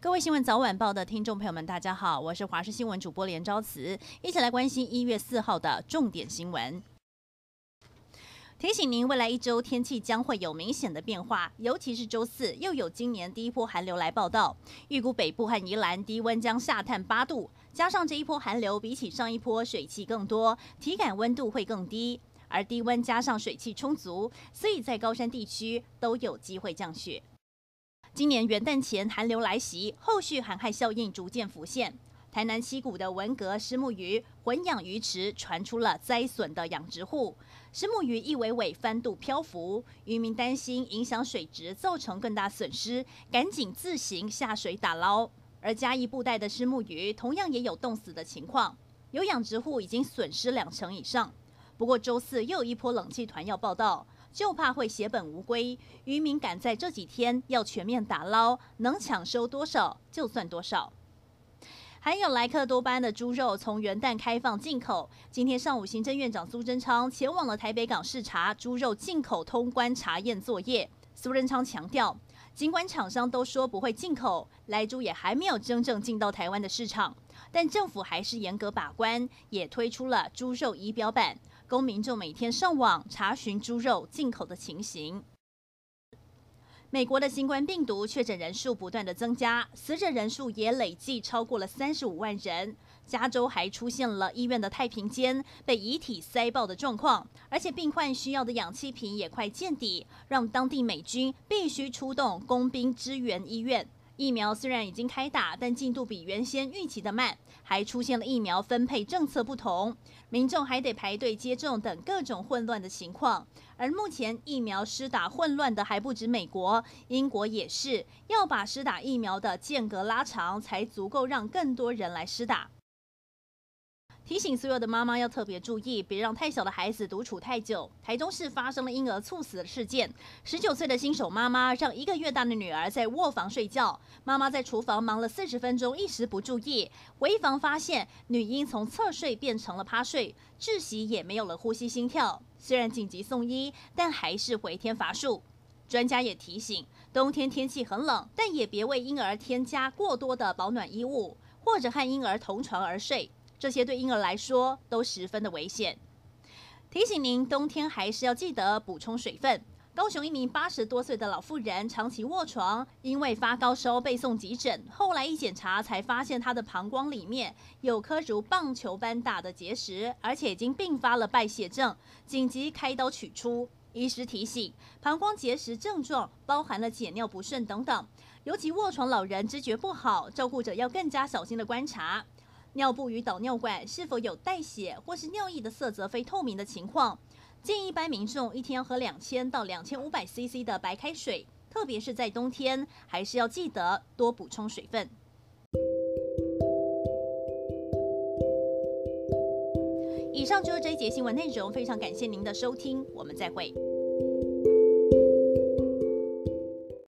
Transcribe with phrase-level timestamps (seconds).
[0.00, 6.80] 各位新闻早晚报的听众朋友们，大家好，我是华视新闻主播连昭慈，一起来关心一月四号的重点新闻。
[8.60, 14.56] 提醒您，未来一周天气将会有明显的变化，尤其是周四又有今年第一波寒流来报道，
[14.86, 27.20] 预估北部和宜兰低温将下探八度，加上这一波寒流比起上一波水汽更多，体感温度会更低，而低温加上水汽充足，所以在高山地区都有机会降雪。
[28.18, 31.96] 今年元旦前寒流来袭，后续寒害效应逐渐浮现。
[32.32, 37.36] 台南溪谷的文革虱目鱼混养鱼池传出了灾损的养殖户，
[37.72, 45.30] 虱目鱼一尾尾翻肚漂浮，渔民担心影响水质，造成更大损失，赶紧自行下水打捞。
[45.60, 48.76] 而嘉义布袋的虱目鱼同样也有冻死的情况，
[49.12, 51.32] 有养殖户已经损失两成以上。
[51.76, 54.04] 不过周四又有一波冷气团要报到，
[54.38, 60.92] 就怕会血本无归，渔民赶在这几天要全面打捞，能抢收多少就算多少。
[61.98, 65.10] 还有莱克多巴胺的猪肉从元旦开放进口。
[65.32, 70.88] 今天上午，行政院长苏贞昌前往了台北港视察猪肉进口通关查验作业。
[71.16, 72.16] 苏贞昌强调，
[72.54, 77.12] 尽管厂商都说不会进口，莱猪也还没有真正进到台湾的市场，
[77.50, 81.36] 但政府还是严格把关，也推出了猪肉仪表板，
[81.68, 85.22] 供民众每天上网查询猪肉进口的情形。
[86.88, 92.74] 美国的新冠病毒确诊人数不断的增加，死者人数也累计超过了三十五万人。
[93.06, 103.86] 加州还出现了医院的太平间被遗体塞爆的状况，而且病患需要的氧气瓶也快见底，让当地美军必须出动工兵支援医院。
[104.18, 109.96] 疫苗虽然已经开打，但进度比原先预期的慢，还出现了疫苗分配政策不同，
[110.28, 113.46] 民众还得排队接种等各种混乱的情况。
[113.76, 122.68] 而目前疫苗施打混乱的还不止美国，英国也是要把施打疫苗的间隔拉长，才足够让更多人来施打。
[124.28, 127.90] 提醒所有的妈妈要特别注意，别让太小的孩子独处太久。
[128.02, 130.12] 台中市发生了婴儿猝死的事件，
[130.44, 142.42] 十九岁的新手妈妈让一个月大的女儿在卧房睡觉，妈妈在厨房忙了四十分钟，一时不注意，回房发现女婴从侧睡变成了趴睡，窒息也没有了呼吸心跳。
[142.58, 145.42] 虽然紧急送医，但还是回天乏术。
[145.88, 146.84] 专家也提醒，
[147.14, 151.34] 冬天天气很冷，但也别为婴儿添加过多的保暖衣物，
[151.64, 153.30] 或者和婴儿同床而睡。
[153.58, 155.98] 这些对婴儿来说都十分的危险。
[156.90, 159.62] 提醒您，冬天还是要记得补充水分。
[159.94, 173.68] 高雄一名八十多岁的老妇人长期卧床，因为发高烧被送急诊，后来一检查才发现她的膀胱里面有颗如棒球般大的结石，而且已经并发了败血症，紧急开刀取出。
[173.92, 178.06] 医师提醒，膀胱结石症状包含了解尿不顺等等，
[178.44, 182.24] 尤其卧床老人知觉不好，照顾者要更加小心的观察。
[182.74, 187.18] 尿布与导尿管是否有带血或是尿液的色泽非透明的情况？
[187.62, 195.08] 建议一般民众一天要喝两千到两千五百 CC 的白开水，特别是在冬天，还是要记得多补充水分。
[200.32, 203.74] 以上就是这一节新闻内容，非常感谢您的收听，我们再会。